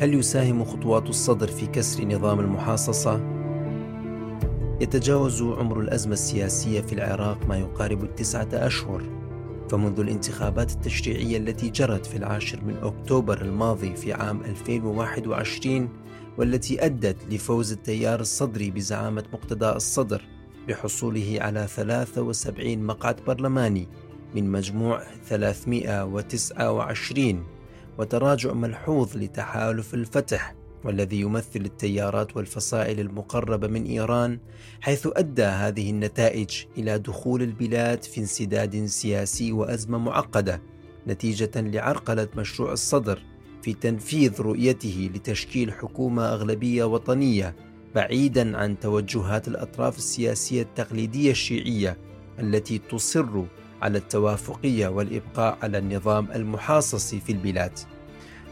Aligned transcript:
هل 0.00 0.14
يساهم 0.14 0.64
خطوات 0.64 1.08
الصدر 1.08 1.48
في 1.48 1.66
كسر 1.66 2.04
نظام 2.04 2.40
المحاصصة؟ 2.40 3.20
يتجاوز 4.80 5.42
عمر 5.42 5.80
الأزمة 5.80 6.12
السياسية 6.12 6.80
في 6.80 6.92
العراق 6.92 7.46
ما 7.46 7.58
يقارب 7.58 8.04
التسعة 8.04 8.48
أشهر 8.52 9.02
فمنذ 9.70 10.00
الانتخابات 10.00 10.72
التشريعية 10.72 11.36
التي 11.36 11.70
جرت 11.70 12.06
في 12.06 12.16
العاشر 12.16 12.64
من 12.64 12.76
أكتوبر 12.82 13.42
الماضي 13.42 13.96
في 13.96 14.12
عام 14.12 14.40
2021 14.40 15.88
والتي 16.38 16.84
أدت 16.84 17.16
لفوز 17.30 17.72
التيار 17.72 18.20
الصدري 18.20 18.70
بزعامة 18.70 19.24
مقتدى 19.32 19.68
الصدر 19.68 20.22
بحصوله 20.68 21.38
على 21.40 21.66
73 21.66 22.78
مقعد 22.78 23.16
برلماني 23.26 23.88
من 24.34 24.50
مجموع 24.50 25.02
329 25.28 27.57
وتراجع 27.98 28.52
ملحوظ 28.52 29.16
لتحالف 29.16 29.94
الفتح 29.94 30.54
والذي 30.84 31.20
يمثل 31.20 31.60
التيارات 31.60 32.36
والفصائل 32.36 33.00
المقربة 33.00 33.68
من 33.68 33.84
إيران 33.84 34.38
حيث 34.80 35.08
أدى 35.12 35.42
هذه 35.44 35.90
النتائج 35.90 36.50
إلى 36.78 36.98
دخول 36.98 37.42
البلاد 37.42 38.02
في 38.02 38.20
انسداد 38.20 38.86
سياسي 38.86 39.52
وأزمة 39.52 39.98
معقدة 39.98 40.62
نتيجة 41.06 41.50
لعرقلة 41.56 42.28
مشروع 42.36 42.72
الصدر 42.72 43.22
في 43.62 43.72
تنفيذ 43.72 44.40
رؤيته 44.40 45.10
لتشكيل 45.14 45.72
حكومة 45.72 46.28
أغلبية 46.32 46.84
وطنية 46.84 47.56
بعيدا 47.94 48.56
عن 48.56 48.78
توجهات 48.78 49.48
الأطراف 49.48 49.98
السياسية 49.98 50.62
التقليدية 50.62 51.30
الشيعية 51.30 51.96
التي 52.38 52.78
تصر 52.78 53.44
على 53.82 53.98
التوافقية 53.98 54.88
والإبقاء 54.88 55.58
على 55.62 55.78
النظام 55.78 56.28
المحاصصي 56.34 57.20
في 57.20 57.32
البلاد. 57.32 57.78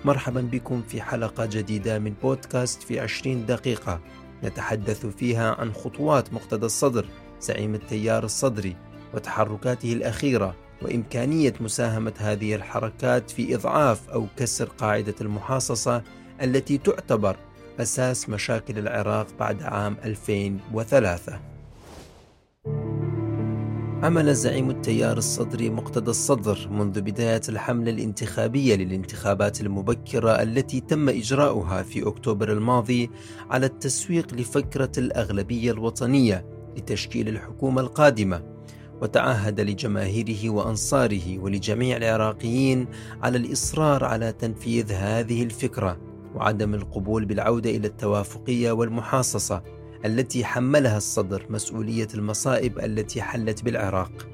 مرحبا 0.04 0.40
بكم 0.40 0.82
في 0.82 1.02
حلقة 1.02 1.46
جديدة 1.46 1.98
من 1.98 2.14
بودكاست 2.22 2.82
في 2.82 3.00
عشرين 3.00 3.46
دقيقة. 3.46 4.00
نتحدث 4.44 5.06
فيها 5.06 5.54
عن 5.54 5.72
خطوات 5.72 6.32
مقتدى 6.32 6.66
الصدر 6.66 7.06
زعيم 7.40 7.74
التيار 7.74 8.24
الصدري 8.24 8.76
وتحركاته 9.14 9.92
الأخيرة 9.92 10.54
وإمكانية 10.82 11.54
مساهمة 11.60 12.12
هذه 12.18 12.54
الحركات 12.54 13.30
في 13.30 13.54
إضعاف 13.54 14.10
أو 14.10 14.26
كسر 14.36 14.64
قاعدة 14.64 15.14
المحاصصة 15.20 16.02
التي 16.42 16.78
تعتبر 16.78 17.36
أساس 17.80 18.28
مشاكل 18.28 18.78
العراق 18.78 19.26
بعد 19.38 19.62
عام 19.62 19.96
2003 20.04 21.40
عمل 24.06 24.34
زعيم 24.34 24.70
التيار 24.70 25.18
الصدري 25.18 25.70
مقتدى 25.70 26.10
الصدر 26.10 26.68
منذ 26.70 27.00
بداية 27.00 27.40
الحملة 27.48 27.90
الانتخابية 27.90 28.76
للانتخابات 28.76 29.60
المبكرة 29.60 30.42
التي 30.42 30.80
تم 30.80 31.08
إجراؤها 31.08 31.82
في 31.82 32.08
أكتوبر 32.08 32.52
الماضي 32.52 33.10
على 33.50 33.66
التسويق 33.66 34.34
لفكرة 34.34 34.92
الأغلبية 34.98 35.72
الوطنية 35.72 36.46
لتشكيل 36.76 37.28
الحكومة 37.28 37.80
القادمة. 37.80 38.42
وتعهد 39.02 39.60
لجماهيره 39.60 40.50
وأنصاره 40.50 41.38
ولجميع 41.38 41.96
العراقيين 41.96 42.88
على 43.22 43.38
الإصرار 43.38 44.04
على 44.04 44.32
تنفيذ 44.32 44.92
هذه 44.92 45.42
الفكرة 45.42 45.98
وعدم 46.34 46.74
القبول 46.74 47.24
بالعودة 47.24 47.70
إلى 47.70 47.86
التوافقية 47.86 48.72
والمحاصصة. 48.72 49.62
التي 50.04 50.44
حملها 50.44 50.96
الصدر 50.96 51.46
مسؤولية 51.50 52.08
المصائب 52.14 52.78
التي 52.78 53.22
حلت 53.22 53.64
بالعراق. 53.64 54.28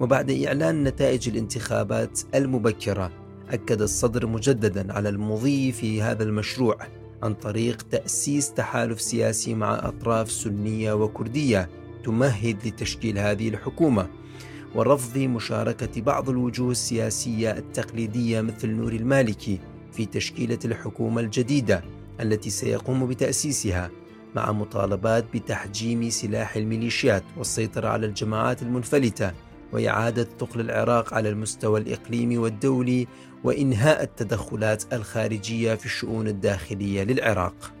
وبعد 0.00 0.30
إعلان 0.30 0.84
نتائج 0.84 1.28
الانتخابات 1.28 2.20
المبكرة 2.34 3.12
أكد 3.50 3.82
الصدر 3.82 4.26
مجددا 4.26 4.92
على 4.92 5.08
المضي 5.08 5.72
في 5.72 6.02
هذا 6.02 6.22
المشروع 6.22 6.76
عن 7.22 7.34
طريق 7.34 7.82
تأسيس 7.82 8.52
تحالف 8.52 9.00
سياسي 9.00 9.54
مع 9.54 9.74
أطراف 9.74 10.30
سنية 10.30 10.92
وكردية 10.92 11.68
تمهد 12.04 12.66
لتشكيل 12.66 13.18
هذه 13.18 13.48
الحكومة 13.48 14.08
ورفض 14.74 15.18
مشاركة 15.18 16.00
بعض 16.00 16.30
الوجوه 16.30 16.70
السياسية 16.70 17.50
التقليدية 17.50 18.40
مثل 18.40 18.70
نور 18.70 18.92
المالكي 18.92 19.58
في 19.92 20.06
تشكيلة 20.06 20.58
الحكومة 20.64 21.20
الجديدة 21.20 21.84
التي 22.20 22.50
سيقوم 22.50 23.06
بتأسيسها. 23.06 23.90
مع 24.36 24.52
مطالبات 24.52 25.24
بتحجيم 25.34 26.10
سلاح 26.10 26.56
الميليشيات 26.56 27.22
والسيطرة 27.36 27.88
على 27.88 28.06
الجماعات 28.06 28.62
المنفلتة 28.62 29.32
وإعادة 29.72 30.28
ثقل 30.40 30.60
العراق 30.60 31.14
على 31.14 31.28
المستوى 31.28 31.80
الإقليمي 31.80 32.38
والدولي 32.38 33.06
وإنهاء 33.44 34.02
التدخلات 34.02 34.92
الخارجية 34.92 35.74
في 35.74 35.86
الشؤون 35.86 36.28
الداخلية 36.28 37.02
للعراق. 37.02 37.72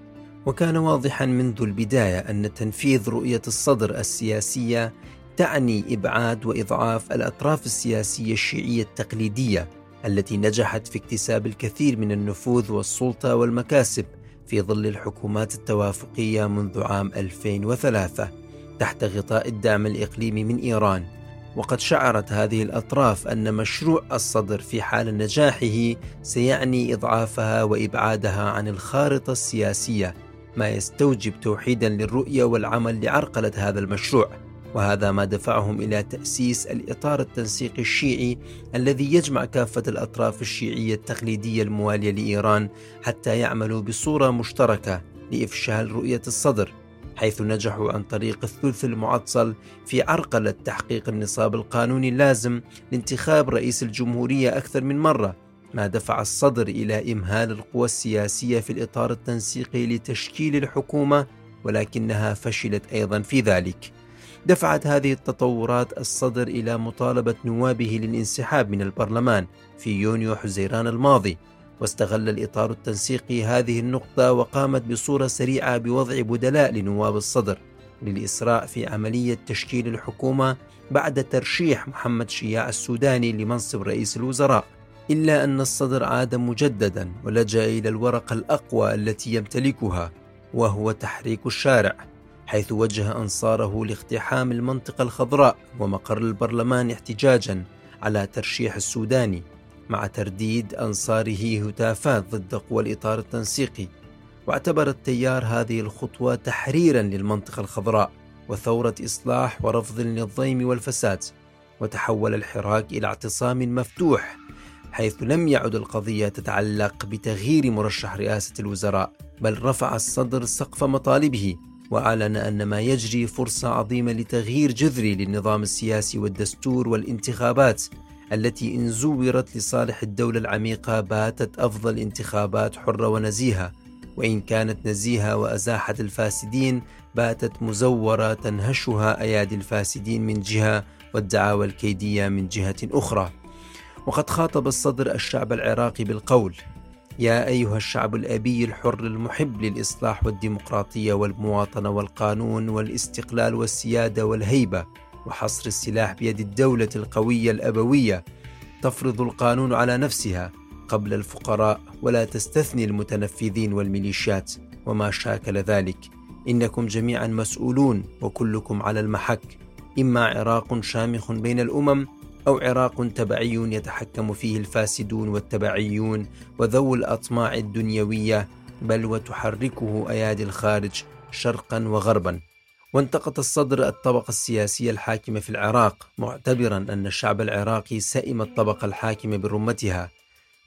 وكان 0.46 0.76
واضحا 0.76 1.26
منذ 1.26 1.62
البداية 1.62 2.18
أن 2.18 2.54
تنفيذ 2.54 3.08
رؤية 3.08 3.42
الصدر 3.46 3.98
السياسية 3.98 4.92
تعني 5.36 5.84
إبعاد 5.90 6.46
وإضعاف 6.46 7.12
الأطراف 7.12 7.66
السياسية 7.66 8.32
الشيعية 8.32 8.82
التقليدية 8.82 9.68
التي 10.04 10.36
نجحت 10.36 10.86
في 10.86 10.98
اكتساب 10.98 11.46
الكثير 11.46 11.98
من 11.98 12.12
النفوذ 12.12 12.72
والسلطة 12.72 13.34
والمكاسب 13.34 14.04
في 14.46 14.62
ظل 14.62 14.86
الحكومات 14.86 15.54
التوافقية 15.54 16.46
منذ 16.46 16.82
عام 16.82 17.12
2003 17.16 18.28
تحت 18.78 19.04
غطاء 19.04 19.48
الدعم 19.48 19.86
الإقليمي 19.86 20.44
من 20.44 20.58
إيران. 20.58 21.04
وقد 21.56 21.80
شعرت 21.80 22.32
هذه 22.32 22.62
الأطراف 22.62 23.28
أن 23.28 23.54
مشروع 23.54 24.02
الصدر 24.12 24.60
في 24.60 24.82
حال 24.82 25.18
نجاحه 25.18 26.00
سيعني 26.22 26.94
إضعافها 26.94 27.62
وإبعادها 27.62 28.50
عن 28.50 28.68
الخارطة 28.68 29.32
السياسية 29.32 30.14
ما 30.56 30.68
يستوجب 30.68 31.40
توحيدا 31.40 31.88
للرؤية 31.88 32.44
والعمل 32.44 33.04
لعرقلة 33.04 33.52
هذا 33.56 33.78
المشروع. 33.78 34.45
وهذا 34.76 35.12
ما 35.12 35.24
دفعهم 35.24 35.80
إلى 35.80 36.02
تأسيس 36.02 36.66
الإطار 36.66 37.20
التنسيقي 37.20 37.82
الشيعي 37.82 38.38
الذي 38.74 39.14
يجمع 39.14 39.44
كافة 39.44 39.82
الأطراف 39.88 40.42
الشيعية 40.42 40.94
التقليدية 40.94 41.62
الموالية 41.62 42.10
لإيران 42.10 42.68
حتى 43.02 43.38
يعملوا 43.38 43.80
بصورة 43.80 44.30
مشتركة 44.30 45.02
لإفشال 45.32 45.92
رؤية 45.92 46.22
الصدر 46.26 46.72
حيث 47.16 47.42
نجحوا 47.42 47.92
عن 47.92 48.02
طريق 48.02 48.38
الثلث 48.42 48.84
المعطل 48.84 49.54
في 49.86 50.02
عرقلة 50.02 50.50
تحقيق 50.50 51.08
النصاب 51.08 51.54
القانوني 51.54 52.08
اللازم 52.08 52.60
لانتخاب 52.92 53.50
رئيس 53.50 53.82
الجمهورية 53.82 54.56
أكثر 54.56 54.84
من 54.84 54.98
مرة 54.98 55.36
ما 55.74 55.86
دفع 55.86 56.20
الصدر 56.20 56.68
إلى 56.68 57.12
إمهال 57.12 57.50
القوى 57.50 57.84
السياسية 57.84 58.60
في 58.60 58.72
الإطار 58.72 59.10
التنسيقي 59.10 59.86
لتشكيل 59.86 60.56
الحكومة 60.56 61.26
ولكنها 61.64 62.34
فشلت 62.34 62.92
أيضا 62.92 63.20
في 63.20 63.40
ذلك. 63.40 63.95
دفعت 64.46 64.86
هذه 64.86 65.12
التطورات 65.12 65.98
الصدر 65.98 66.48
إلى 66.48 66.78
مطالبة 66.78 67.34
نوابه 67.44 68.00
للانسحاب 68.02 68.70
من 68.70 68.82
البرلمان 68.82 69.46
في 69.78 69.90
يونيو 69.90 70.36
حزيران 70.36 70.86
الماضي 70.86 71.38
واستغل 71.80 72.28
الإطار 72.28 72.70
التنسيقي 72.70 73.44
هذه 73.44 73.80
النقطة 73.80 74.32
وقامت 74.32 74.82
بصورة 74.82 75.26
سريعة 75.26 75.78
بوضع 75.78 76.20
بدلاء 76.20 76.72
لنواب 76.72 77.16
الصدر 77.16 77.58
للإسراء 78.02 78.66
في 78.66 78.86
عملية 78.86 79.38
تشكيل 79.46 79.88
الحكومة 79.88 80.56
بعد 80.90 81.24
ترشيح 81.24 81.88
محمد 81.88 82.30
شياع 82.30 82.68
السوداني 82.68 83.32
لمنصب 83.32 83.82
رئيس 83.82 84.16
الوزراء. 84.16 84.64
إلا 85.10 85.44
أن 85.44 85.60
الصدر 85.60 86.04
عاد 86.04 86.34
مجددا 86.34 87.12
ولجأ 87.24 87.64
إلى 87.64 87.88
الورقة 87.88 88.32
الأقوى 88.32 88.94
التي 88.94 89.34
يمتلكها 89.34 90.12
وهو 90.54 90.92
تحريك 90.92 91.46
الشارع. 91.46 91.96
حيث 92.46 92.72
وجه 92.72 93.16
أنصاره 93.16 93.84
لاقتحام 93.84 94.52
المنطقة 94.52 95.02
الخضراء 95.02 95.56
ومقر 95.80 96.18
البرلمان 96.18 96.90
احتجاجا 96.90 97.64
على 98.02 98.26
ترشيح 98.26 98.74
السوداني 98.74 99.42
مع 99.88 100.06
ترديد 100.06 100.74
أنصاره 100.74 101.68
هتافات 101.68 102.34
ضد 102.34 102.54
قوى 102.54 102.82
الإطار 102.82 103.18
التنسيقي. 103.18 103.88
واعتبر 104.46 104.88
التيار 104.88 105.44
هذه 105.44 105.80
الخطوة 105.80 106.34
تحريرا 106.34 107.02
للمنطقة 107.02 107.60
الخضراء 107.60 108.10
وثورة 108.48 108.94
إصلاح 109.04 109.64
ورفض 109.64 110.00
للضيم 110.00 110.68
والفساد. 110.68 111.24
وتحول 111.80 112.34
الحراك 112.34 112.92
إلى 112.92 113.06
اعتصام 113.06 113.74
مفتوح 113.74 114.36
حيث 114.92 115.16
لم 115.20 115.48
يعد 115.48 115.74
القضية 115.74 116.28
تتعلق 116.28 117.06
بتغيير 117.06 117.70
مرشح 117.70 118.16
رئاسة 118.16 118.54
الوزراء 118.60 119.12
بل 119.40 119.62
رفع 119.62 119.96
الصدر 119.96 120.44
سقف 120.44 120.84
مطالبه. 120.84 121.56
وأعلن 121.90 122.36
أن 122.36 122.62
ما 122.62 122.80
يجري 122.80 123.26
فرصة 123.26 123.68
عظيمة 123.68 124.12
لتغيير 124.12 124.72
جذري 124.72 125.14
للنظام 125.14 125.62
السياسي 125.62 126.18
والدستور 126.18 126.88
والانتخابات 126.88 127.82
التي 128.32 128.74
إن 128.74 128.88
زورت 128.88 129.56
لصالح 129.56 130.02
الدولة 130.02 130.38
العميقة 130.38 131.00
باتت 131.00 131.58
أفضل 131.58 131.98
انتخابات 131.98 132.76
حرة 132.76 133.08
ونزيهة 133.08 133.72
وإن 134.16 134.40
كانت 134.40 134.86
نزيهة 134.86 135.36
وأزاحت 135.36 136.00
الفاسدين 136.00 136.82
باتت 137.14 137.62
مزورة 137.62 138.34
تنهشها 138.34 139.20
أيادي 139.20 139.54
الفاسدين 139.54 140.26
من 140.26 140.40
جهة 140.40 140.84
والدعاوى 141.14 141.66
الكيدية 141.66 142.28
من 142.28 142.48
جهة 142.48 142.76
أخرى. 142.84 143.30
وقد 144.06 144.30
خاطب 144.30 144.66
الصدر 144.66 145.14
الشعب 145.14 145.52
العراقي 145.52 146.04
بالقول 146.04 146.56
يا 147.18 147.48
أيها 147.48 147.76
الشعب 147.76 148.14
الأبي 148.14 148.64
الحر 148.64 149.00
المحب 149.00 149.62
للإصلاح 149.62 150.26
والديمقراطية 150.26 151.12
والمواطنة 151.12 151.90
والقانون 151.90 152.68
والاستقلال 152.68 153.54
والسيادة 153.54 154.26
والهيبة 154.26 154.86
وحصر 155.26 155.66
السلاح 155.66 156.12
بيد 156.12 156.40
الدولة 156.40 156.88
القوية 156.96 157.50
الأبوية 157.50 158.24
تفرض 158.82 159.20
القانون 159.20 159.74
على 159.74 159.96
نفسها 159.96 160.52
قبل 160.88 161.14
الفقراء 161.14 161.80
ولا 162.02 162.24
تستثني 162.24 162.84
المتنفذين 162.84 163.72
والميليشيات 163.72 164.52
وما 164.86 165.10
شاكل 165.10 165.58
ذلك. 165.58 165.98
إنكم 166.48 166.86
جميعا 166.86 167.26
مسؤولون 167.26 168.02
وكلكم 168.20 168.82
على 168.82 169.00
المحك. 169.00 169.58
إما 169.98 170.24
عراق 170.24 170.80
شامخ 170.80 171.32
بين 171.32 171.60
الأمم 171.60 172.06
أو 172.46 172.58
عراق 172.58 173.08
تبعي 173.14 173.54
يتحكم 173.54 174.32
فيه 174.32 174.56
الفاسدون 174.56 175.28
والتبعيون 175.28 176.26
وذو 176.58 176.94
الأطماع 176.94 177.54
الدنيوية 177.54 178.48
بل 178.82 179.04
وتحركه 179.04 180.06
أيادي 180.10 180.42
الخارج 180.42 181.04
شرقا 181.30 181.88
وغربا. 181.88 182.40
وانتقط 182.92 183.38
الصدر 183.38 183.88
الطبقة 183.88 184.28
السياسية 184.28 184.90
الحاكمة 184.90 185.40
في 185.40 185.50
العراق 185.50 186.08
معتبرا 186.18 186.76
أن 186.76 187.06
الشعب 187.06 187.40
العراقي 187.40 188.00
سئم 188.00 188.42
الطبقة 188.42 188.84
الحاكمة 188.84 189.36
برمتها 189.36 190.10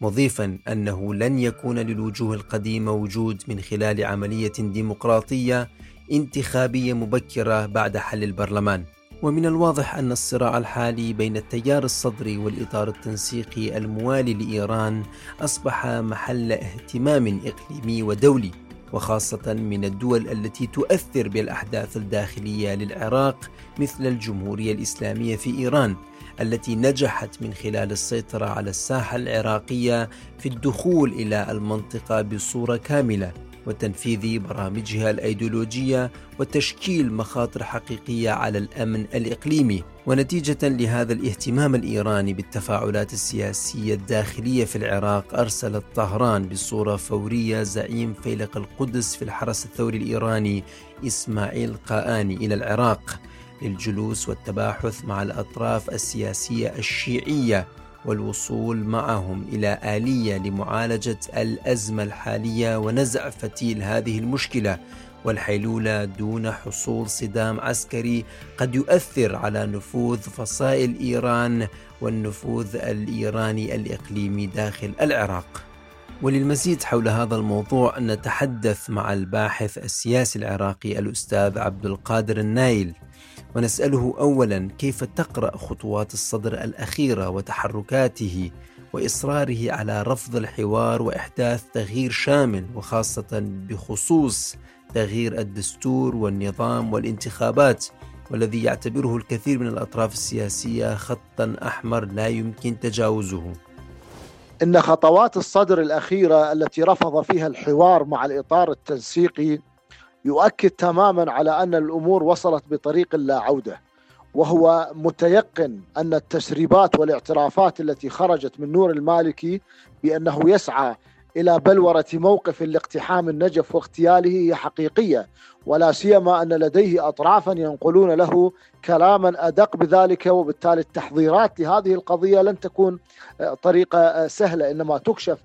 مضيفا 0.01 0.57
أنه 0.67 1.13
لن 1.13 1.39
يكون 1.39 1.79
للوجوه 1.79 2.35
القديمة 2.35 2.91
وجود 2.91 3.43
من 3.47 3.61
خلال 3.61 4.05
عملية 4.05 4.53
ديمقراطية 4.59 5.69
انتخابية 6.11 6.93
مبكرة 6.93 7.65
بعد 7.65 7.97
حل 7.97 8.23
البرلمان. 8.23 8.85
ومن 9.21 9.45
الواضح 9.45 9.95
أن 9.95 10.11
الصراع 10.11 10.57
الحالي 10.57 11.13
بين 11.13 11.37
التيار 11.37 11.83
الصدري 11.83 12.37
والإطار 12.37 12.87
التنسيقي 12.87 13.77
الموالي 13.77 14.33
لإيران 14.33 15.03
أصبح 15.41 15.85
محل 15.85 16.51
اهتمام 16.51 17.41
إقليمي 17.45 18.03
ودولي 18.03 18.51
وخاصة 18.93 19.53
من 19.53 19.85
الدول 19.85 20.27
التي 20.27 20.67
تؤثر 20.67 21.27
بالأحداث 21.27 21.97
الداخلية 21.97 22.75
للعراق 22.75 23.51
مثل 23.79 24.05
الجمهورية 24.05 24.71
الإسلامية 24.71 25.35
في 25.35 25.57
إيران 25.59 25.95
التي 26.41 26.75
نجحت 26.75 27.41
من 27.41 27.53
خلال 27.53 27.91
السيطرة 27.91 28.45
على 28.45 28.69
الساحة 28.69 29.15
العراقية 29.15 30.09
في 30.39 30.49
الدخول 30.49 31.13
إلى 31.13 31.51
المنطقة 31.51 32.21
بصورة 32.21 32.77
كاملة. 32.77 33.48
وتنفيذ 33.69 34.39
برامجها 34.39 35.09
الأيديولوجية 35.09 36.11
وتشكيل 36.39 37.13
مخاطر 37.13 37.63
حقيقية 37.63 38.29
على 38.29 38.57
الأمن 38.57 39.01
الإقليمي. 39.01 39.83
ونتيجة 40.05 40.57
لهذا 40.63 41.13
الاهتمام 41.13 41.75
الإيراني 41.75 42.33
بالتفاعلات 42.33 43.13
السياسية 43.13 43.93
الداخلية 43.93 44.65
في 44.65 44.75
العراق 44.75 45.39
ارسلت 45.39 45.83
طهران 45.95 46.47
بصورة 46.49 46.95
فورية 46.95 47.63
زعيم 47.63 48.13
فيلق 48.13 48.57
القدس 48.57 49.15
في 49.15 49.21
الحرس 49.21 49.65
الثوري 49.65 49.97
الإيراني 49.97 50.63
إسماعيل 51.07 51.75
قااني 51.87 52.35
إلى 52.35 52.55
العراق 52.55 53.19
للجلوس 53.61 54.29
والتباحث 54.29 55.05
مع 55.05 55.21
الأطراف 55.21 55.89
السياسية 55.89 56.67
الشيعية. 56.77 57.67
والوصول 58.05 58.77
معهم 58.77 59.45
إلى 59.51 59.79
آلية 59.83 60.37
لمعالجة 60.37 61.19
الأزمة 61.37 62.03
الحالية 62.03 62.77
ونزع 62.77 63.29
فتيل 63.29 63.83
هذه 63.83 64.19
المشكلة 64.19 64.79
والحيلولة 65.25 66.05
دون 66.05 66.51
حصول 66.51 67.09
صدام 67.09 67.59
عسكري 67.59 68.25
قد 68.57 68.75
يؤثر 68.75 69.35
على 69.35 69.65
نفوذ 69.65 70.19
فصائل 70.19 70.99
إيران 70.99 71.67
والنفوذ 72.01 72.75
الإيراني 72.75 73.75
الإقليمي 73.75 74.47
داخل 74.47 74.91
العراق. 75.01 75.63
وللمزيد 76.21 76.83
حول 76.83 77.07
هذا 77.07 77.35
الموضوع 77.35 77.99
نتحدث 77.99 78.89
مع 78.89 79.13
الباحث 79.13 79.77
السياسي 79.77 80.39
العراقي 80.39 80.99
الأستاذ 80.99 81.59
عبد 81.59 81.85
القادر 81.85 82.39
النايل 82.39 82.93
ونسأله 83.55 84.13
أولا 84.19 84.69
كيف 84.77 85.03
تقرأ 85.03 85.57
خطوات 85.57 86.13
الصدر 86.13 86.53
الأخيرة 86.53 87.29
وتحركاته 87.29 88.51
وإصراره 88.93 89.71
على 89.71 90.01
رفض 90.01 90.35
الحوار 90.35 91.01
وإحداث 91.01 91.63
تغيير 91.73 92.11
شامل 92.11 92.65
وخاصة 92.75 93.43
بخصوص 93.69 94.55
تغيير 94.93 95.39
الدستور 95.39 96.15
والنظام 96.15 96.93
والانتخابات 96.93 97.85
والذي 98.31 98.63
يعتبره 98.63 99.15
الكثير 99.17 99.59
من 99.59 99.67
الأطراف 99.67 100.13
السياسية 100.13 100.95
خطا 100.95 101.55
أحمر 101.63 102.05
لا 102.05 102.27
يمكن 102.27 102.79
تجاوزه. 102.79 103.53
إن 104.63 104.81
خطوات 104.81 105.37
الصدر 105.37 105.81
الأخيرة 105.81 106.51
التي 106.51 106.83
رفض 106.83 107.21
فيها 107.21 107.47
الحوار 107.47 108.05
مع 108.05 108.25
الإطار 108.25 108.71
التنسيقي 108.71 109.59
يؤكد 110.25 110.69
تماما 110.69 111.31
على 111.31 111.63
أن 111.63 111.75
الأمور 111.75 112.23
وصلت 112.23 112.63
بطريق 112.71 113.15
لا 113.15 113.39
عودة 113.39 113.81
وهو 114.33 114.91
متيقن 114.93 115.79
أن 115.97 116.13
التسريبات 116.13 116.99
والاعترافات 116.99 117.79
التي 117.79 118.09
خرجت 118.09 118.59
من 118.59 118.71
نور 118.71 118.91
المالكي 118.91 119.61
بأنه 120.03 120.39
يسعى 120.45 120.95
إلى 121.37 121.59
بلورة 121.59 122.05
موقف 122.13 122.61
لاقتحام 122.61 123.29
النجف 123.29 123.75
واغتياله 123.75 124.29
هي 124.29 124.55
حقيقية 124.55 125.27
ولا 125.65 125.91
سيما 125.91 126.41
أن 126.41 126.49
لديه 126.53 127.07
اطرافا 127.07 127.51
ينقلون 127.51 128.11
له 128.11 128.51
كلاما 128.85 129.47
أدق 129.47 129.75
بذلك 129.77 130.25
وبالتالي 130.25 130.81
التحضيرات 130.81 131.59
لهذه 131.59 131.93
القضية 131.93 132.41
لن 132.41 132.59
تكون 132.59 132.99
طريقة 133.63 134.27
سهلة 134.27 134.71
إنما 134.71 134.97
تكشف 134.97 135.37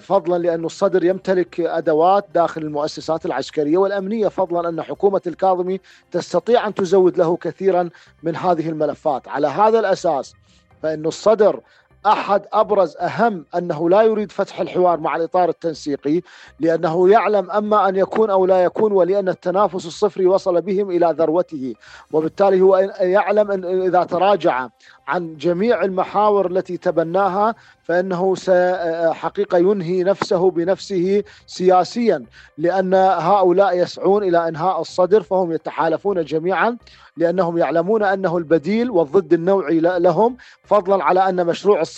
فضلا 0.00 0.38
لأن 0.38 0.64
الصدر 0.64 1.04
يمتلك 1.04 1.60
أدوات 1.60 2.26
داخل 2.34 2.62
المؤسسات 2.62 3.26
العسكرية 3.26 3.78
والأمنية 3.78 4.28
فضلا 4.28 4.68
أن 4.68 4.82
حكومة 4.82 5.20
الكاظمي 5.26 5.80
تستطيع 6.10 6.66
أن 6.66 6.74
تزود 6.74 7.18
له 7.18 7.36
كثيرا 7.36 7.90
من 8.22 8.36
هذه 8.36 8.68
الملفات. 8.68 9.28
على 9.28 9.46
هذا 9.46 9.78
الأساس 9.78 10.34
فإن 10.82 11.06
الصدر 11.06 11.60
أحد 12.06 12.42
أبرز 12.52 12.96
أهم 12.96 13.44
أنه 13.56 13.90
لا 13.90 14.02
يريد 14.02 14.32
فتح 14.32 14.60
الحوار 14.60 15.00
مع 15.00 15.16
الإطار 15.16 15.48
التنسيقي 15.48 16.20
لأنه 16.60 17.10
يعلم 17.10 17.50
أما 17.50 17.88
أن 17.88 17.96
يكون 17.96 18.30
أو 18.30 18.46
لا 18.46 18.64
يكون 18.64 18.92
ولأن 18.92 19.28
التنافس 19.28 19.86
الصفري 19.86 20.26
وصل 20.26 20.60
بهم 20.60 20.90
إلى 20.90 21.14
ذروته. 21.18 21.74
وبالتالي 22.12 22.60
هو 22.60 22.76
يعلم 23.00 23.50
أن 23.50 23.82
إذا 23.82 24.04
تراجع 24.04 24.68
عن 25.08 25.36
جميع 25.36 25.84
المحاور 25.84 26.46
التي 26.46 26.76
تبناها 26.76 27.54
فإنه 27.84 28.34
حقيقة 29.12 29.58
ينهي 29.58 30.02
نفسه 30.02 30.50
بنفسه 30.50 31.22
سياسيا 31.46 32.24
لأن 32.58 32.94
هؤلاء 32.94 33.78
يسعون 33.78 34.22
إلى 34.22 34.48
إنهاء 34.48 34.80
الصدر 34.80 35.22
فهم 35.22 35.52
يتحالفون 35.52 36.24
جميعا 36.24 36.76
لأنهم 37.16 37.58
يعلمون 37.58 38.02
أنه 38.02 38.38
البديل 38.38 38.90
والضد 38.90 39.32
النوعي 39.32 39.80
لهم 39.80 40.36
فضلا 40.64 41.04
على 41.04 41.28
أن 41.28 41.46
مشروع 41.46 41.80
الصدر 41.80 41.95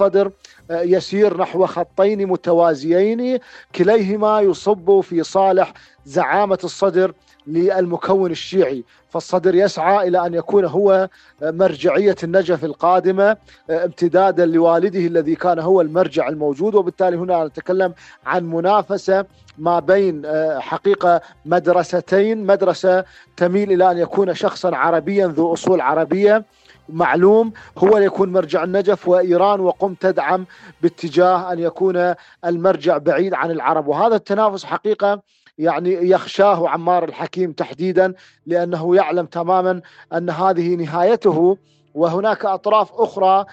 يسير 0.70 1.36
نحو 1.36 1.66
خطين 1.66 2.26
متوازيين 2.26 3.38
كليهما 3.74 4.40
يصب 4.40 5.00
في 5.00 5.22
صالح 5.22 5.72
زعامة 6.04 6.58
الصدر 6.64 7.12
للمكون 7.46 8.30
الشيعي. 8.30 8.84
فالصدر 9.10 9.54
يسعى 9.54 10.08
إلى 10.08 10.26
أن 10.26 10.34
يكون 10.34 10.64
هو 10.64 11.08
مرجعية 11.42 12.16
النجف 12.24 12.64
القادمة 12.64 13.36
امتدادا 13.70 14.46
لوالده 14.46 14.98
الذي 14.98 15.34
كان 15.34 15.58
هو 15.58 15.80
المرجع 15.80 16.28
الموجود. 16.28 16.74
وبالتالي 16.74 17.16
هنا 17.16 17.44
نتكلم 17.44 17.94
عن 18.26 18.44
منافسة 18.44 19.24
ما 19.58 19.80
بين 19.80 20.22
حقيقة 20.58 21.20
مدرستين. 21.46 22.46
مدرسة 22.46 23.04
تميل 23.36 23.72
إلى 23.72 23.90
أن 23.90 23.98
يكون 23.98 24.34
شخصا 24.34 24.76
عربيا 24.76 25.26
ذو 25.26 25.52
أصول 25.52 25.80
عربية 25.80 26.44
معلوم 26.88 27.52
هو 27.78 27.98
يكون 27.98 28.32
مرجع 28.32 28.64
النجف 28.64 29.08
وإيران 29.08 29.60
وقم 29.60 29.94
تدعم 29.94 30.46
باتجاه 30.82 31.52
أن 31.52 31.58
يكون 31.58 32.14
المرجع 32.44 32.98
بعيد 32.98 33.34
عن 33.34 33.50
العرب. 33.50 33.88
وهذا 33.88 34.16
التنافس 34.16 34.64
حقيقة 34.64 35.22
يعني 35.58 36.10
يخشاه 36.10 36.68
عمار 36.68 37.04
الحكيم 37.04 37.52
تحديدا 37.52 38.14
لأنه 38.46 38.96
يعلم 38.96 39.26
تماما 39.26 39.80
أن 40.12 40.30
هذه 40.30 40.74
نهايته 40.74 41.58
وهناك 41.94 42.44
أطراف 42.44 42.92
أخرى 42.92 43.44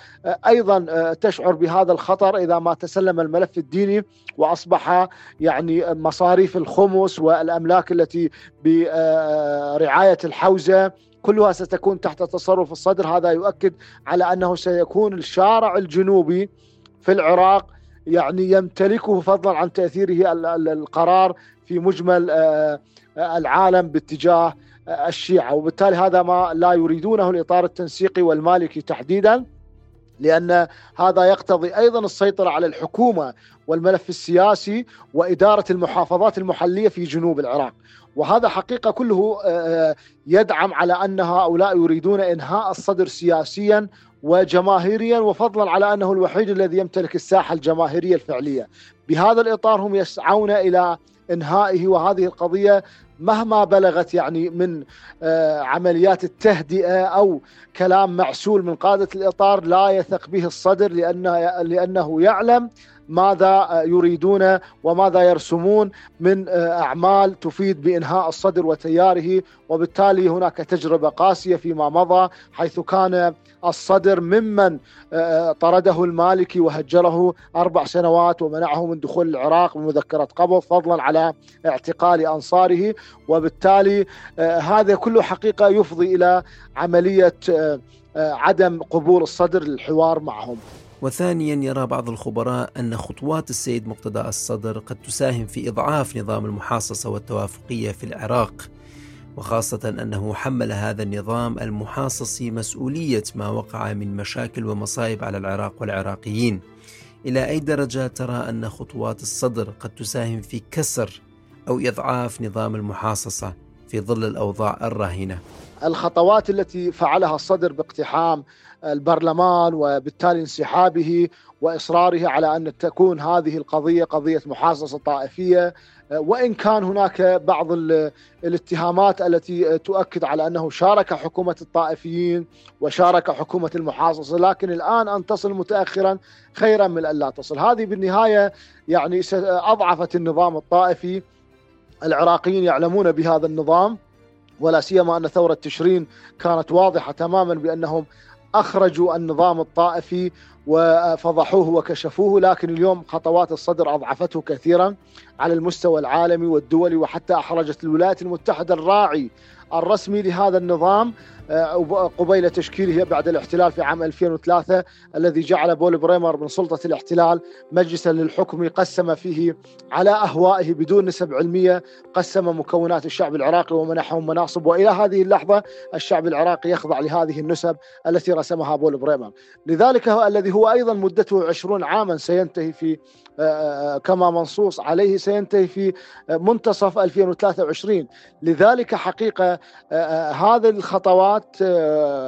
أيضا 0.48 1.14
تشعر 1.14 1.52
بهذا 1.52 1.92
الخطر 1.92 2.38
إذا 2.38 2.60
ما 2.60 2.74
تسلم 2.74 3.20
الملف 3.20 3.58
الديني 3.58 4.04
وأصبح 4.38 5.08
يعني 5.40 5.94
مصاريف 5.94 6.58
الخمس 6.58 7.20
والأملاك 7.20 7.92
التي 7.92 8.30
برعاية 8.66 10.18
الحوزة 10.24 10.92
كلها 11.26 11.52
ستكون 11.52 12.02
تحت 12.02 12.24
تصرف 12.24 12.72
الصدر. 12.72 13.08
هذا 13.08 13.32
يؤكد 13.32 13.74
على 14.08 14.34
أنه 14.34 14.56
سيكون 14.56 15.14
الشارع 15.14 15.78
الجنوبي 15.78 16.50
في 17.02 17.12
العراق 17.12 17.66
يعني 18.08 18.52
يمتلكه 18.52 19.20
فضلا 19.20 19.58
عن 19.58 19.74
تأثيره 19.74 20.32
القرار 20.58 21.36
في 21.66 21.80
مجمل 21.80 22.30
العالم 23.18 23.88
باتجاه 23.88 24.54
الشيعة. 24.88 25.54
وبالتالي 25.54 25.96
هذا 25.96 26.22
ما 26.22 26.52
لا 26.54 26.74
يريدونه 26.74 27.30
الاطار 27.30 27.66
التنسيقي 27.66 28.22
والمالكي 28.22 28.82
تحديدا. 28.82 29.46
لأن 30.20 30.68
هذا 30.98 31.24
يقتضي 31.24 31.76
أيضا 31.76 32.00
السيطرة 32.00 32.50
على 32.50 32.66
الحكومة 32.66 33.34
والملف 33.68 34.10
السياسي 34.10 34.86
وإدارة 35.14 35.66
المحافظات 35.70 36.38
المحلية 36.38 36.90
في 36.90 37.04
جنوب 37.04 37.40
العراق 37.40 37.74
وهذا 38.16 38.48
حقيقة 38.48 38.92
كله 38.92 39.38
يدعم 40.28 40.74
على 40.74 40.94
أن 40.94 41.20
هؤلاء 41.20 41.78
يريدون 41.78 42.22
إنهاء 42.22 42.72
الصدر 42.72 43.08
سياسيا 43.08 43.88
وجماهيريا 44.24 45.20
وفضلا 45.20 45.72
على 45.72 45.94
أنه 45.94 46.12
الوحيد 46.12 46.50
الذي 46.50 46.78
يمتلك 46.78 47.16
الساحة 47.16 47.54
الجماهيرية 47.54 48.16
الفعلية. 48.16 48.68
بهذا 49.10 49.42
الإطار 49.42 49.82
هم 49.82 49.96
يسعون 49.96 50.52
إلى 50.52 50.98
إنهائه 51.32 51.88
وهذه 51.88 52.26
القضية 52.26 52.84
مهما 53.20 53.64
بلغت 53.64 54.14
يعني 54.14 54.50
من 54.50 54.84
عمليات 55.62 56.24
التهدئة 56.24 57.06
أو 57.06 57.42
كلام 57.76 58.18
معسول 58.18 58.66
من 58.66 58.76
قادة 58.76 59.08
الإطار 59.16 59.64
لا 59.64 59.90
يثق 59.90 60.30
به 60.30 60.46
الصدر 60.46 60.92
لأنه 60.92 61.62
لأنه 61.62 62.22
يعلم 62.22 62.70
ماذا 63.10 63.84
يريدون 63.86 64.60
وماذا 64.84 65.22
يرسمون 65.22 65.92
من 66.20 66.46
أعمال 66.50 67.40
تفيد 67.40 67.82
بإنهاء 67.82 68.30
الصدر 68.30 68.66
وتياره. 68.66 69.42
وبالتالي 69.70 70.30
هناك 70.30 70.58
تجربة 70.58 71.10
قاسية 71.10 71.56
فيما 71.56 71.90
مضى 71.90 72.30
حيث 72.54 72.80
كان 72.80 73.34
الصدر 73.66 74.22
ممن 74.22 74.80
طرده 75.60 76.04
المالكي 76.04 76.60
وهجره 76.60 77.34
أربع 77.56 77.86
سنوات 77.86 78.42
ومنعه 78.42 78.86
من 78.86 79.00
دخول 79.00 79.30
العراق 79.30 79.78
بمذكرة 79.78 80.28
قبض 80.36 80.60
فضلا 80.60 81.04
على 81.04 81.34
اعتقال 81.66 82.28
أنصاره. 82.28 82.94
وبالتالي 83.28 84.06
هذا 84.62 84.96
كله 84.96 85.22
حقيقة 85.22 85.70
يفضي 85.70 86.16
إلى 86.16 86.44
عملية 86.76 87.36
عدم 88.16 88.84
قبول 88.84 89.24
الصدر 89.24 89.64
للحوار 89.64 90.20
معهم. 90.20 90.58
وثانيا 91.02 91.56
يرى 91.56 91.86
بعض 91.88 92.10
الخبراء 92.10 92.70
أن 92.80 92.98
خطوات 92.98 93.50
السيد 93.50 93.88
مقتدى 93.88 94.22
الصدر 94.22 94.80
قد 94.80 94.98
تساهم 95.08 95.46
في 95.46 95.70
إضعاف 95.70 96.18
نظام 96.18 96.46
المحاصصة 96.46 97.10
والتوافقية 97.10 97.92
في 97.92 98.04
العراق 98.04 98.70
وخاصة 99.38 99.80
أنه 99.90 100.34
حمل 100.34 100.72
هذا 100.72 101.04
النظام 101.04 101.60
المحاصصي 101.60 102.52
مسؤولية 102.52 103.24
ما 103.36 103.48
وقع 103.50 103.94
من 103.94 104.16
مشاكل 104.16 104.66
ومصائب 104.66 105.24
على 105.24 105.38
العراق 105.38 105.74
والعراقيين 105.82 106.62
إلى 107.26 107.50
أي 107.50 107.60
درجة 107.60 108.08
ترى 108.08 108.50
أن 108.50 108.70
خطوات 108.70 109.22
الصدر 109.22 109.74
قد 109.80 109.90
تساهم 109.90 110.42
في 110.42 110.62
كسر 110.72 111.22
أو 111.68 111.80
إضعاف 111.80 112.42
نظام 112.42 112.76
المحاصصة 112.76 113.54
في 113.88 114.02
ظل 114.02 114.24
الأوضاع 114.24 114.78
الراهنة 114.82 115.40
الخطوات 115.84 116.50
التي 116.50 116.92
فعلها 116.92 117.36
الصدر 117.36 117.74
باقتحام 117.74 118.44
البرلمان 118.84 119.74
وبالتالي 119.74 120.40
انسحابه 120.40 121.30
وإصراره 121.62 122.28
على 122.28 122.56
أن 122.56 122.78
تكون 122.78 123.20
هذه 123.20 123.58
القضية 123.58 124.04
قضية 124.04 124.42
محاصصة 124.46 124.98
طائفية 124.98 125.74
وإن 126.12 126.54
كان 126.54 126.84
هناك 126.84 127.22
بعض 127.22 127.68
الاتهامات 128.44 129.22
التي 129.22 129.78
تؤكد 129.78 130.24
على 130.24 130.48
أنه 130.48 130.70
شارك 130.70 131.14
حكومة 131.14 131.56
الطائفيين 131.62 132.46
وشارك 132.82 133.32
حكومة 133.32 133.72
المحاصصة 133.76 134.38
لكن 134.38 134.72
الآن 134.72 135.08
أن 135.08 135.26
تصل 135.26 135.54
متاخرا 135.54 136.18
خيرا 136.54 136.88
من 136.88 137.06
أن 137.06 137.20
لا 137.20 137.30
تصل. 137.30 137.60
هذه 137.60 137.86
بالنهاية 137.86 138.54
يعني 138.88 139.22
اضعفت 139.44 140.16
النظام 140.16 140.58
الطائفي 140.58 141.22
العراقيين 142.04 142.64
يعلمون 142.64 143.12
بهذا 143.12 143.46
النظام 143.46 143.98
ولا 144.60 144.82
سيما 144.82 145.18
أن 145.18 145.28
ثورة 145.28 145.54
تشرين 145.54 146.08
كانت 146.40 146.72
واضحة 146.72 147.12
تماما 147.12 147.54
بأنهم 147.54 148.06
أخرجوا 148.56 149.16
النظام 149.16 149.60
الطائفي 149.60 150.32
وفضحوه 150.68 151.70
وكشفوه 151.70 152.42
لكن 152.42 152.70
اليوم 152.70 153.04
خطوات 153.08 153.52
الصدر 153.52 153.96
أضعفته 153.96 154.42
كثيرا 154.42 154.96
على 155.40 155.54
المستوى 155.54 156.00
العالمي 156.00 156.48
والدولي 156.48 156.96
وحتى 156.96 157.34
احرجت 157.34 157.84
الولايات 157.84 158.22
المتحدة 158.22 158.74
الراعي 158.74 159.30
الرسمي 159.74 160.22
لهذا 160.22 160.58
النظام 160.58 161.14
قبيل 162.18 162.50
تشكيله 162.50 163.04
بعد 163.04 163.28
الاحتلال 163.28 163.72
في 163.72 163.82
عام 163.82 164.04
2003 164.04 164.84
الذي 165.16 165.42
جعل 165.42 165.76
بول 165.76 165.98
بريمر 165.98 166.38
من 166.38 166.48
سلطة 166.48 166.80
الاحتلال 166.86 167.42
مجلسا 167.72 168.10
للحكم 168.10 168.68
قسم 168.68 169.16
فيه 169.16 169.58
على 169.92 170.10
أهوائه 170.10 170.74
بدون 170.74 171.06
نسب 171.06 171.34
علمية 171.34 171.84
قسم 172.14 172.60
مكونات 172.60 173.06
الشعب 173.06 173.36
العراقي 173.36 173.76
ومنحهم 173.76 174.28
مناصب. 174.28 174.66
وإلى 174.66 174.90
هذه 174.90 175.22
اللحظة 175.22 175.64
الشعب 175.94 176.28
العراقي 176.28 176.70
يخضع 176.70 177.00
لهذه 177.00 177.40
النسب 177.40 177.76
التي 178.08 178.32
رسمها 178.32 178.76
بول 178.76 178.98
بريمر. 178.98 179.32
لذلك 179.66 180.10
هو 180.10 180.28
الذي 180.28 180.52
هو 180.52 180.72
أيضا 180.72 180.94
مدته 180.94 181.48
عشرون 181.48 181.84
عاما 181.84 182.18
سينتهي 182.18 182.74
في 182.74 182.98
كما 184.04 184.32
منصوص 184.32 184.80
عليه 184.80 185.18
سينتهي 185.18 185.68
في 185.68 185.94
منتصف 186.30 186.98
2023 187.00 188.08
لذلك 188.42 188.96
حقيقة 188.96 189.60
هذه 190.32 190.70
الخطوات 190.70 191.35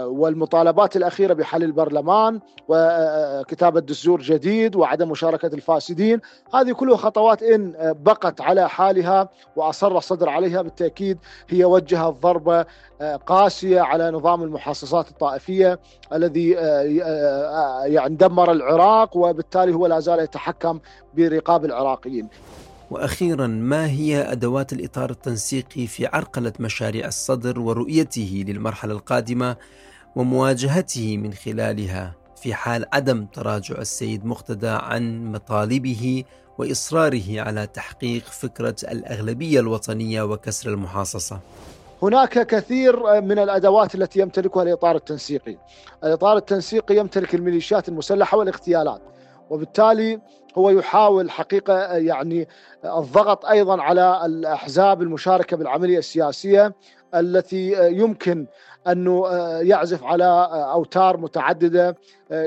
والمطالبات 0.06 0.96
الأخيرة 0.96 1.34
بحل 1.34 1.64
البرلمان 1.64 2.40
وكتابة 2.68 3.80
دستور 3.80 4.22
جديد 4.22 4.76
وعدم 4.76 5.10
مشاركة 5.10 5.48
الفاسدين. 5.48 6.22
هذه 6.54 6.72
كلها 6.72 6.98
خطوات 6.98 7.44
إن 7.44 7.96
بقت 8.04 8.42
على 8.42 8.70
حالها 8.70 9.30
وأصر 9.56 9.98
الصدر 9.98 10.30
عليها. 10.30 10.62
بالتأكيد 10.62 11.18
هي 11.50 11.66
وجهت 11.66 12.14
ضربة 12.14 12.66
قاسية 13.26 13.82
على 13.82 14.12
نظام 14.12 14.44
المحاصصات 14.44 15.10
الطائفية 15.10 15.80
الذي 16.14 16.50
يعني 17.86 18.16
دمر 18.16 18.52
العراق 18.52 19.18
وبالتالي 19.18 19.74
هو 19.74 19.88
لا 19.88 20.00
زال 20.00 20.20
يتحكم 20.20 20.80
برقاب 21.14 21.66
العراقيين. 21.66 22.30
وأخيرا 22.92 23.48
ما 23.48 23.88
هي 23.88 24.32
أدوات 24.32 24.74
الإطار 24.74 25.10
التنسيقي 25.10 25.88
في 25.88 26.06
عرقلة 26.06 26.54
مشاريع 26.60 27.08
الصدر 27.08 27.60
ورؤيته 27.60 28.44
للمرحلة 28.48 28.94
القادمة 28.94 29.56
ومواجهته 30.16 31.18
من 31.18 31.34
خلالها 31.34 32.14
في 32.42 32.54
حال 32.54 32.86
عدم 32.94 33.26
تراجع 33.26 33.78
السيد 33.78 34.26
مقتدى 34.26 34.68
عن 34.70 35.32
مطالبه 35.32 36.24
وإصراره 36.58 37.42
على 37.42 37.68
تحقيق 37.68 38.24
فكرة 38.24 38.76
الأغلبية 38.84 39.60
الوطنية 39.60 40.22
وكسر 40.22 40.70
المحاصصة 40.70 41.40
هناك 42.02 42.48
كثير 42.48 43.22
من 43.22 43.40
الأدوات 43.40 43.96
التي 43.96 44.20
يمتلكها 44.20 44.64
الإطار 44.64 44.96
التنسيقي. 44.96 45.58
الإطار 46.04 46.38
التنسيقي 46.38 46.96
يمتلك 46.98 47.36
الميليشيات 47.36 47.90
المسلحة 47.90 48.38
والاغتيالات. 48.38 49.02
وبالتالي 49.50 50.20
هو 50.58 50.70
يحاول 50.70 51.32
حقيقة 51.32 51.94
يعني 51.98 52.48
الضغط 52.86 53.46
أيضا 53.46 53.82
على 53.82 54.26
الأحزاب 54.26 55.02
المشاركة 55.02 55.58
بالعملية 55.58 55.98
السياسية. 55.98 56.74
التي 57.16 57.92
يمكن 57.98 58.46
انه 58.88 59.28
يعزف 59.62 60.04
على 60.04 60.50
أوتار 60.74 61.18
متعددة 61.18 61.96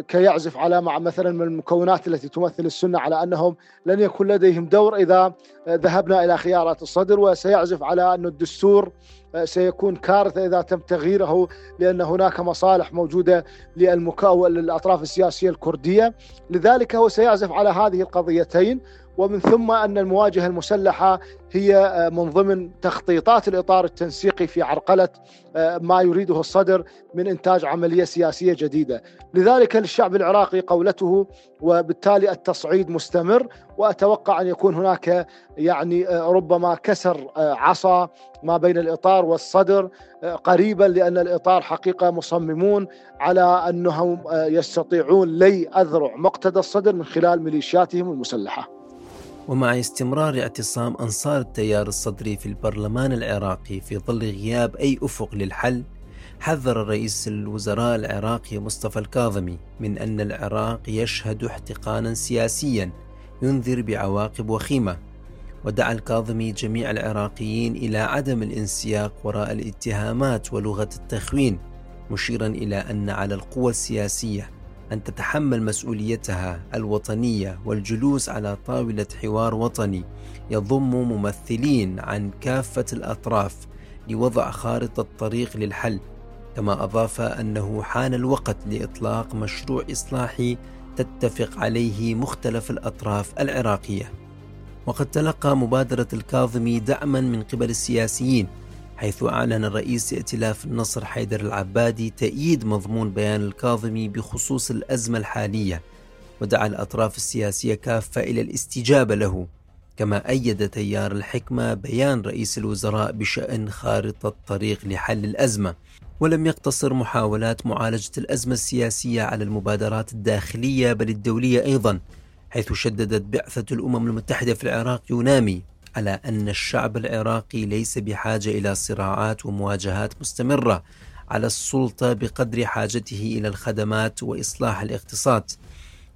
كيعزف 0.08 0.56
على 0.56 0.80
مع 0.80 0.98
مثلا 0.98 1.30
من 1.32 1.42
المكونات 1.42 2.08
التي 2.08 2.28
تمثل 2.28 2.66
السنة 2.66 2.98
على 2.98 3.22
أنهم 3.22 3.56
لن 3.86 4.00
يكون 4.00 4.28
لديهم 4.28 4.66
دور 4.66 4.96
إذا 4.96 5.32
ذهبنا 5.68 6.24
إلى 6.24 6.36
خيارات 6.36 6.82
الصدر 6.82 7.20
وسيعزف 7.20 7.82
على 7.82 8.14
أن 8.14 8.26
الدستور 8.26 8.92
سيكون 9.44 9.96
كارثة 9.96 10.46
إذا 10.46 10.62
تم 10.62 10.78
تغييره 10.78 11.48
لأن 11.78 12.00
هناك 12.00 12.40
مصالح 12.40 12.92
موجودة 12.92 13.44
للمكا 13.76 14.48
للأطراف 14.48 15.02
السياسية 15.02 15.50
الكردية. 15.50 16.14
لذلك 16.50 16.94
هو 16.94 17.08
سيعزف 17.08 17.52
على 17.52 17.68
هذه 17.68 18.00
القضيتين 18.00 18.80
ومن 19.20 19.40
ثم 19.40 19.70
أن 19.70 19.98
المواجهة 19.98 20.46
المسلحة 20.46 21.20
هي 21.52 22.08
من 22.12 22.30
ضمن 22.30 22.80
تخطيطات 22.80 23.48
الإطار 23.48 23.84
التنسيقي 23.84 24.46
في 24.46 24.62
عرقلة 24.62 25.08
ما 25.80 26.02
يريده 26.02 26.40
الصدر 26.40 26.84
من 27.14 27.26
إنتاج 27.26 27.64
عملية 27.64 28.04
سياسية 28.04 28.56
جديدة، 28.58 29.02
لذلك 29.34 29.76
للشعب 29.76 30.16
العراقي 30.16 30.60
قولته 30.60 31.26
وبالتالي 31.60 32.30
التصعيد 32.30 32.90
مستمر 32.90 33.46
وأتوقع 33.78 34.40
أن 34.40 34.46
يكون 34.46 34.74
هناك 34.74 35.26
يعني 35.56 36.04
ربما 36.08 36.74
كسر 36.74 37.30
عصا 37.36 38.08
ما 38.42 38.56
بين 38.56 38.78
الإطار 38.78 39.24
والصدر 39.24 39.88
قريبا 40.44 40.84
لأن 40.84 41.18
الإطار 41.18 41.62
حقيقة 41.62 42.10
مصممون 42.10 42.86
على 43.20 43.64
أنهم 43.68 44.22
يستطيعون 44.30 45.28
لي 45.28 45.68
أذرع 45.68 46.16
مقتدى 46.16 46.58
الصدر 46.58 46.94
من 46.94 47.04
خلال 47.04 47.42
ميليشياتهم 47.42 48.10
المسلحة. 48.10 48.79
ومع 49.50 49.78
استمرار 49.80 50.40
اعتصام 50.40 50.96
أنصار 51.00 51.40
التيار 51.40 51.88
الصدري 51.88 52.36
في 52.36 52.46
البرلمان 52.46 53.12
العراقي 53.12 53.80
في 53.80 53.98
ظل 53.98 54.18
غياب 54.18 54.76
أي 54.76 54.98
أفق 55.02 55.34
للحل 55.34 55.84
حذر 56.40 56.76
رئيس 56.76 57.28
الوزراء 57.28 57.96
العراقي 57.96 58.58
مصطفى 58.58 58.98
الكاظمي 58.98 59.58
من 59.80 59.98
أن 59.98 60.20
العراق 60.20 60.80
يشهد 60.88 61.44
احتقانا 61.44 62.14
سياسيا 62.14 62.90
ينذر 63.42 63.82
بعواقب 63.82 64.50
وخيمة. 64.50 64.98
ودعا 65.64 65.92
الكاظمي 65.92 66.52
جميع 66.52 66.90
العراقيين 66.90 67.76
إلى 67.76 67.98
عدم 67.98 68.42
الانسياق 68.42 69.12
وراء 69.24 69.52
الاتهامات 69.52 70.52
ولغة 70.52 70.88
التخوين 70.96 71.58
مشيرا 72.10 72.46
إلى 72.46 72.76
أن 72.76 73.10
على 73.10 73.34
القوى 73.34 73.70
السياسية 73.70 74.50
أن 74.92 75.04
تتحمل 75.04 75.62
مسؤوليتها 75.62 76.60
الوطنية 76.74 77.58
والجلوس 77.64 78.28
على 78.28 78.56
طاولة 78.66 79.06
حوار 79.22 79.54
وطني. 79.54 80.04
يضم 80.50 80.90
ممثلين 80.90 82.00
عن 82.00 82.30
كافة 82.40 82.84
الأطراف 82.92 83.56
لوضع 84.08 84.50
خارطة 84.50 85.06
طريق 85.18 85.56
للحل. 85.56 86.00
كما 86.56 86.84
أضاف 86.84 87.20
أنه 87.20 87.82
حان 87.82 88.14
الوقت 88.14 88.56
لإطلاق 88.66 89.34
مشروع 89.34 89.84
إصلاحي 89.92 90.56
تتفق 90.96 91.58
عليه 91.58 92.14
مختلف 92.14 92.70
الأطراف 92.70 93.32
العراقية. 93.40 94.12
وقد 94.86 95.06
تلقى 95.06 95.56
مبادرة 95.56 96.08
الكاظمي 96.12 96.80
دعما 96.80 97.20
من 97.20 97.42
قبل 97.42 97.70
السياسيين 97.70 98.46
حيث 99.00 99.22
أعلن 99.22 99.64
رئيس 99.64 100.12
ائتلاف 100.12 100.64
النصر 100.64 101.04
حيدر 101.04 101.40
العبادي 101.40 102.10
تأييد 102.10 102.64
مضمون 102.64 103.10
بيان 103.10 103.40
الكاظمي 103.40 104.08
بخصوص 104.08 104.70
الأزمة 104.70 105.18
الحالية 105.18 105.82
ودعا 106.40 106.66
الأطراف 106.66 107.16
السياسية 107.16 107.74
كافة 107.74 108.20
إلى 108.20 108.40
الاستجابة 108.40 109.14
له. 109.14 109.46
كما 109.96 110.28
أيد 110.28 110.68
تيار 110.68 111.12
الحكمة 111.12 111.74
بيان 111.74 112.20
رئيس 112.20 112.58
الوزراء 112.58 113.12
بشأن 113.12 113.70
خارطة 113.70 114.34
طريق 114.46 114.78
لحل 114.84 115.24
الأزمة. 115.24 115.74
ولم 116.20 116.46
يقتصر 116.46 116.94
محاولات 116.94 117.66
معالجة 117.66 118.12
الأزمة 118.18 118.52
السياسية 118.52 119.22
على 119.22 119.44
المبادرات 119.44 120.12
الداخلية 120.12 120.92
بل 120.92 121.08
الدولية 121.08 121.64
أيضا 121.64 122.00
حيث 122.50 122.72
شددت 122.72 123.22
بعثة 123.22 123.74
الأمم 123.74 124.06
المتحدة 124.06 124.54
في 124.54 124.64
العراق 124.64 125.02
يونامي. 125.10 125.62
على 125.96 126.20
أن 126.24 126.48
الشعب 126.48 126.96
العراقي 126.96 127.64
ليس 127.64 127.98
بحاجة 127.98 128.48
إلى 128.48 128.74
صراعات 128.74 129.46
ومواجهات 129.46 130.20
مستمرة 130.20 130.82
على 131.28 131.46
السلطة 131.46 132.12
بقدر 132.12 132.66
حاجته 132.66 133.34
إلى 133.38 133.48
الخدمات 133.48 134.22
وإصلاح 134.22 134.80
الاقتصاد. 134.80 135.50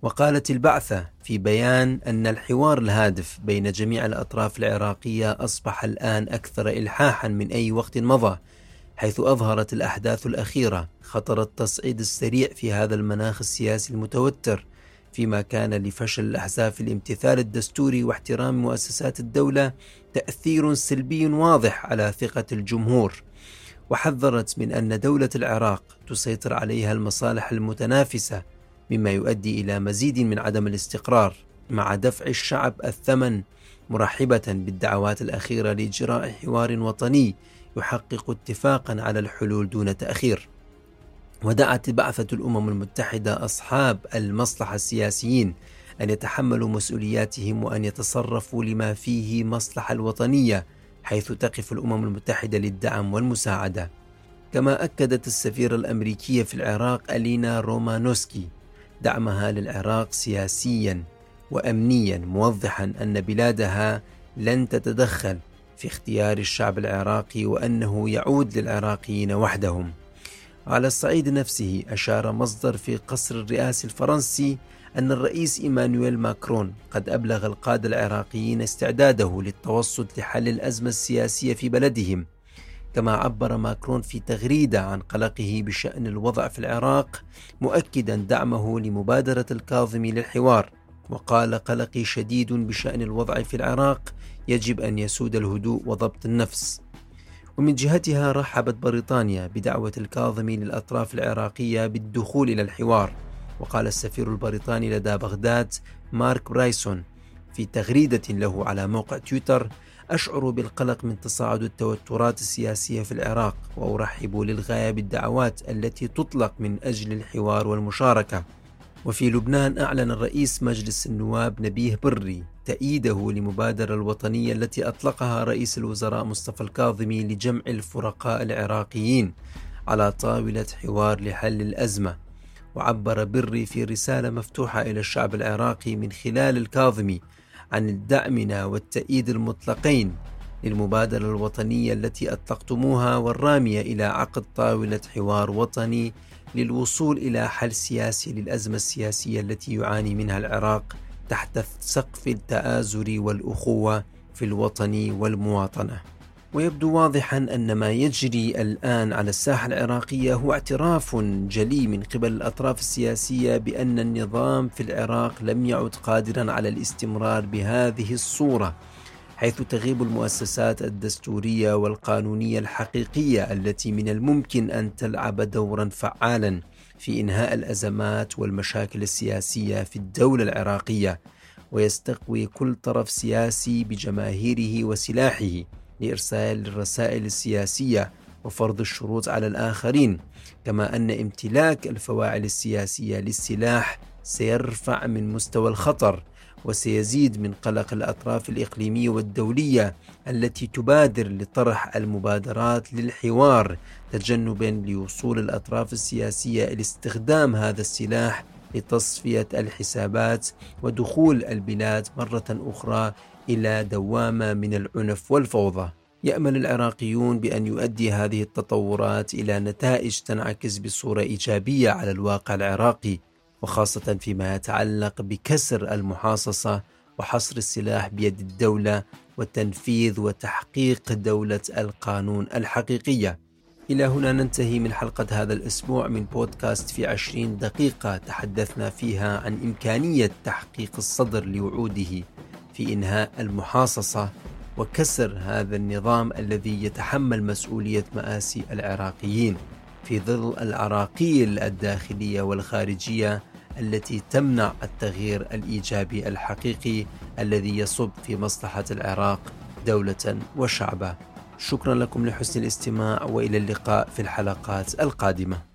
وقالت 0.03 0.51
البعثة 0.51 1.07
في 1.25 1.39
بيان 1.39 2.01
أن 2.07 2.27
الحوار 2.27 2.79
الهادف 2.79 3.39
بين 3.45 3.73
جميع 3.73 4.07
الأطراف 4.07 4.59
العراقية 4.59 5.33
أصبح 5.33 5.85
الآن 5.85 6.29
أكثر 6.29 6.69
إلحاحا 6.69 7.29
من 7.29 7.53
أي 7.53 7.73
وقت 7.73 7.99
مضى 7.99 8.39
حيث 8.97 9.21
أظهرت 9.21 9.73
الأحداث 9.73 10.27
الأخيرة 10.27 10.89
خطر 11.03 11.43
التصعيد 11.43 12.01
السريع 12.01 12.49
في 12.49 12.73
هذا 12.73 12.95
المناخ 12.95 13.39
السياسي 13.41 13.93
المتوتر. 13.93 14.67
فيما 15.15 15.43
كان 15.43 15.75
لفشل 15.75 16.25
الأحزاب 16.25 16.73
في 16.73 16.81
الامتثال 16.81 17.39
الدستوري 17.39 18.05
واحترام 18.05 18.63
مؤسسات 18.63 19.21
الدولة 19.21 19.73
تأثير 20.15 20.75
سلبي 20.75 21.27
واضح 21.27 21.87
على 21.87 22.13
ثقة 22.21 22.45
الجمهور. 22.53 23.23
وحذرت 23.91 24.59
من 24.59 24.73
أن 24.73 25.01
دولة 25.01 25.29
العراق 25.37 25.83
تسيطر 26.09 26.53
عليها 26.53 26.93
المصالح 26.93 27.53
المتنافسة 27.53 28.43
مما 28.91 29.11
يؤدي 29.11 29.61
إلى 29.61 29.81
مزيد 29.81 30.19
من 30.19 30.39
عدم 30.39 30.67
الاستقرار 30.67 31.35
مع 31.71 31.95
دفع 31.95 32.27
الشعب 32.27 32.75
الثمن 32.85 33.43
مرحبة 33.91 34.43
بالدعوات 34.47 35.23
الأخيرة 35.23 35.73
لإجراء 35.73 36.31
حوار 36.31 36.81
وطني 36.81 37.37
يحقق 37.77 38.31
اتفاقا 38.31 38.97
على 39.01 39.19
الحلول 39.19 39.71
دون 39.71 39.97
تأخير. 39.97 40.49
ودعت 41.43 41.91
بعثة 41.91 42.27
الأمم 42.33 42.69
المتحدة 42.69 43.45
أصحاب 43.45 43.99
المصلحة 44.15 44.75
السياسيين 44.75 45.55
أن 46.01 46.11
يتحملوا 46.11 46.69
مسؤولياتهم 46.69 47.65
وأن 47.65 47.85
يتصرفوا 47.85 48.65
لما 48.65 48.95
فيه 48.95 49.45
مصلحة 49.45 49.93
الوطنية 49.93 50.67
حيث 51.03 51.33
تقف 51.33 51.73
الأمم 51.73 52.05
المتحدة 52.05 52.59
للدعم 52.59 53.15
والمساعدة. 53.15 53.91
كما 54.53 54.85
أكدت 54.85 55.27
السفيرة 55.27 55.75
الأمريكية 55.77 56.43
في 56.43 56.55
العراق 56.55 57.03
ألينا 57.11 57.61
رومانوسكي 57.61 58.49
دعمها 59.03 59.53
للعراق 59.53 60.13
سياسيا 60.13 61.05
وأمنيا 61.51 62.19
موضحا 62.19 62.93
أن 63.03 63.21
بلادها 63.21 64.03
لن 64.37 64.69
تتدخل 64.69 65.39
في 65.77 65.89
اختيار 65.89 66.39
الشعب 66.39 66.79
العراقي 66.79 67.47
وأنه 67.47 68.11
يعود 68.11 68.59
للعراقيين 68.59 69.33
وحدهم. 69.33 69.93
على 70.67 70.87
الصعيد 70.87 71.29
نفسه 71.29 71.83
أشار 71.89 72.33
مصدر 72.33 72.77
في 72.77 72.97
قصر 72.97 73.35
الرئاسي 73.35 73.87
الفرنسي 73.87 74.59
أن 74.99 75.13
الرئيس 75.13 75.61
إيمانويل 75.61 76.19
ماكرون 76.19 76.75
قد 76.91 77.09
أبلغ 77.09 77.47
القادة 77.47 77.89
العراقيين 77.89 78.63
استعداده 78.63 79.43
للتوسط 79.43 80.19
لحل 80.19 80.49
الأزمة 80.49 80.89
السياسية 80.89 81.55
في 81.55 81.69
بلدهم 81.69 82.27
كما 82.95 83.13
عبر 83.13 83.57
ماكرون 83.57 84.03
في 84.03 84.21
تغريدة 84.21 84.83
عن 84.83 85.01
قلقه 85.01 85.63
بشأن 85.67 86.07
الوضع 86.07 86.49
في 86.49 86.59
العراق 86.59 87.25
مؤكدا 87.61 88.17
دعمه 88.17 88.81
لمبادرة 88.81 89.47
الكاظمي 89.51 90.13
للحوار 90.13 90.71
وقال 91.11 91.55
قلقي 91.55 92.05
شديد 92.05 92.53
بشأن 92.53 93.03
الوضع 93.03 93.43
في 93.43 93.57
العراق 93.57 94.15
يجب 94.49 94.81
أن 94.81 94.99
يسود 94.99 95.37
الهدوء 95.37 95.83
وضبط 95.87 96.27
النفس. 96.27 96.84
ومن 97.57 97.75
جهتها 97.75 98.33
رحبت 98.33 98.75
بريطانيا 98.75 99.47
بدعوة 99.47 99.93
الكاظمي 99.99 100.57
للأطراف 100.57 101.15
العراقية 101.15 101.87
بالدخول 101.87 102.51
إلى 102.51 102.63
الحوار. 102.63 103.13
وقال 103.61 103.87
السفير 103.87 104.29
البريطاني 104.29 104.91
لدى 104.91 105.17
بغداد 105.17 105.75
مارك 106.13 106.51
برايسون 106.51 107.03
في 107.55 107.67
تغريدة 107.67 108.23
له 108.31 108.65
على 108.69 108.87
موقع 108.87 109.19
تويتر 109.19 109.69
أشعر 110.11 110.51
بالقلق 110.51 111.05
من 111.05 111.21
تصاعد 111.21 111.63
التوترات 111.63 112.41
السياسية 112.41 113.03
في 113.03 113.13
العراق 113.13 113.57
وأرحب 113.77 114.37
للغاية 114.37 114.91
بالدعوات 114.91 115.61
التي 115.69 116.09
تطلق 116.09 116.53
من 116.59 116.79
أجل 116.83 117.13
الحوار 117.13 117.67
والمشاركة. 117.67 118.45
وفي 119.05 119.31
لبنان 119.31 119.79
أعلن 119.79 120.11
الرئيس 120.11 120.63
مجلس 120.63 121.07
النواب 121.07 121.63
نبيه 121.63 121.99
بري 122.03 122.45
تأييده 122.65 123.31
للمبادرة 123.31 123.95
الوطنية 123.95 124.53
التي 124.53 124.89
أطلقها 124.89 125.45
رئيس 125.45 125.79
الوزراء 125.79 126.25
مصطفى 126.25 126.61
الكاظمي 126.61 127.25
لجمع 127.25 127.61
الفرقاء 127.67 128.43
العراقيين 128.43 129.33
على 129.89 130.13
طاولة 130.13 130.67
حوار 130.83 131.21
لحل 131.21 131.61
الأزمة. 131.61 132.17
وعبر 132.75 133.25
بري 133.25 133.67
في 133.67 133.85
رسالة 133.85 134.31
مفتوحة 134.31 134.83
إلى 134.83 135.01
الشعب 135.01 135.35
العراقي 135.35 135.97
من 135.97 136.13
خلال 136.13 136.57
الكاظمي 136.57 137.21
عن 137.73 138.07
دعمنا 138.07 138.65
والتأييد 138.65 139.29
المطلقين 139.29 140.17
للمبادرة 140.65 141.27
الوطنية 141.31 141.93
التي 141.93 142.33
أطلقتموها 142.33 143.17
والرامية 143.17 143.81
إلى 143.81 144.05
عقد 144.05 144.45
طاولة 144.57 145.01
حوار 145.15 145.51
وطني 145.51 146.13
للوصول 146.55 147.19
إلى 147.19 147.49
حل 147.49 147.73
سياسي 147.73 148.33
للأزمة 148.33 148.77
السياسية 148.77 149.41
التي 149.41 149.75
يعاني 149.75 150.15
منها 150.15 150.39
العراق 150.39 150.97
تحت 151.29 151.65
سقف 151.81 152.29
التآزر 152.29 153.15
والأخوة 153.19 154.05
في 154.35 154.45
الوطن 154.45 155.11
والمواطنة. 155.11 156.01
ويبدو 156.55 156.93
واضحا 156.93 157.37
أن 157.37 157.73
ما 157.73 157.91
يجري 157.91 158.63
الآن 158.63 159.13
على 159.13 159.31
الساحة 159.31 159.67
العراقية 159.67 160.35
هو 160.35 160.53
اعتراف 160.53 161.17
جلي 161.49 161.87
من 161.87 162.03
قبل 162.03 162.33
الأطراف 162.33 162.79
السياسية 162.79 163.57
بأن 163.57 163.99
النظام 163.99 164.69
في 164.69 164.83
العراق 164.83 165.35
لم 165.43 165.67
يعد 165.67 165.95
قادرا 166.03 166.53
على 166.53 166.69
الاستمرار 166.69 167.47
بهذه 167.47 168.15
الصورة. 168.15 168.75
حيث 169.37 169.63
تغيب 169.63 170.03
المؤسسات 170.03 170.83
الدستورية 170.83 171.75
والقانونية 171.75 172.59
الحقيقية 172.59 173.53
التي 173.53 173.93
من 173.93 174.09
الممكن 174.09 174.71
أن 174.71 174.97
تلعب 174.97 175.41
دورا 175.41 175.89
فعالا 175.89 176.61
في 176.99 177.21
إنهاء 177.21 177.55
الأزمات 177.55 178.39
والمشاكل 178.39 179.03
السياسية 179.03 179.83
في 179.83 179.97
الدولة 179.97 180.43
العراقية 180.45 181.21
ويستقوي 181.73 182.47
كل 182.47 182.75
طرف 182.75 183.11
سياسي 183.11 183.85
بجماهيره 183.85 184.85
وسلاحه 184.85 185.51
لإرسال 186.01 186.67
الرسائل 186.67 187.25
السياسية 187.25 188.13
وفرض 188.45 188.81
الشروط 188.81 189.29
على 189.29 189.47
الآخرين 189.47 190.19
كما 190.65 190.97
أن 190.97 191.11
امتلاك 191.11 191.87
الفواعل 191.87 192.45
السياسية 192.45 193.19
للسلاح 193.19 193.99
سيرفع 194.23 195.07
من 195.07 195.33
مستوى 195.33 195.69
الخطر 195.71 196.23
وسيزيد 196.65 197.41
من 197.41 197.53
قلق 197.53 197.93
الأطراف 197.93 198.49
الإقليمية 198.49 199.09
والدولية 199.09 199.95
التي 200.29 200.67
تبادر 200.67 201.29
لطرح 201.29 201.97
المبادرات 201.97 202.95
للحوار 202.95 203.77
تجنبا 204.13 204.83
لوصول 204.87 205.39
الأطراف 205.39 205.93
السياسية 205.93 206.65
إلى 206.65 206.81
استخدام 206.81 207.57
هذا 207.57 207.81
السلاح 207.81 208.45
لتصفية 208.75 209.49
الحسابات 209.55 210.49
ودخول 210.83 211.45
البلاد 211.45 212.09
مرة 212.17 212.45
أخرى 212.51 213.13
إلى 213.49 213.85
دوامة 213.85 214.55
من 214.55 214.75
العنف 214.75 215.33
والفوضى. 215.33 215.91
يأمل 216.25 216.57
العراقيون 216.57 217.39
بأن 217.39 217.67
يؤدي 217.67 218.13
هذه 218.13 218.43
التطورات 218.43 219.35
إلى 219.35 219.61
نتائج 219.61 220.19
تنعكس 220.19 220.79
بصورة 220.79 221.21
إيجابية 221.21 221.91
على 221.91 222.11
الواقع 222.11 222.55
العراقي. 222.55 223.19
وخاصة 223.65 224.17
فيما 224.21 224.55
يتعلق 224.55 225.23
بكسر 225.23 225.95
المحاصصة 225.95 226.83
وحصر 227.19 227.57
السلاح 227.57 228.09
بيد 228.09 228.41
الدولة 228.41 229.03
وتنفيذ 229.37 230.21
وتحقيق 230.21 231.13
دولة 231.13 231.61
القانون 231.79 232.47
الحقيقية. 232.55 233.39
إلى 233.91 234.05
هنا 234.05 234.33
ننتهي 234.33 234.79
من 234.79 234.93
حلقة 234.93 235.27
هذا 235.31 235.53
الأسبوع 235.53 236.09
من 236.09 236.25
بودكاست 236.25 236.91
في 236.91 237.07
عشرين 237.07 237.59
دقيقة. 237.59 238.17
تحدثنا 238.17 238.91
فيها 238.91 239.39
عن 239.39 239.53
إمكانية 239.53 240.31
تحقيق 240.45 240.91
الصدر 240.99 241.45
لوعوده 241.45 242.23
في 242.75 242.93
إنهاء 242.93 243.31
المحاصصة 243.39 244.29
وكسر 244.77 245.39
هذا 245.41 245.77
النظام 245.77 246.33
الذي 246.33 246.85
يتحمل 246.85 247.43
مسؤولية 247.43 248.05
مآسي 248.15 248.65
العراقيين. 248.71 249.57
في 250.05 250.21
ظل 250.21 250.55
العراقيل 250.61 251.59
الداخلية 251.59 252.43
والخارجية 252.43 253.54
التي 253.79 254.23
تمنع 254.31 254.73
التغيير 254.83 255.41
الإيجابي 255.41 256.29
الحقيقي 256.29 257.07
الذي 257.39 257.79
يصب 257.79 258.11
في 258.27 258.37
مصلحة 258.37 258.85
العراق 258.91 259.41
دولة 259.87 260.39
وشعبا 260.57 261.17
شكرا 261.59 261.95
لكم 261.95 262.27
لحسن 262.27 262.61
الاستماع 262.61 263.23
وإلى 263.23 263.57
اللقاء 263.59 264.09
في 264.09 264.23
الحلقات 264.23 265.01
القادمة. 265.01 265.74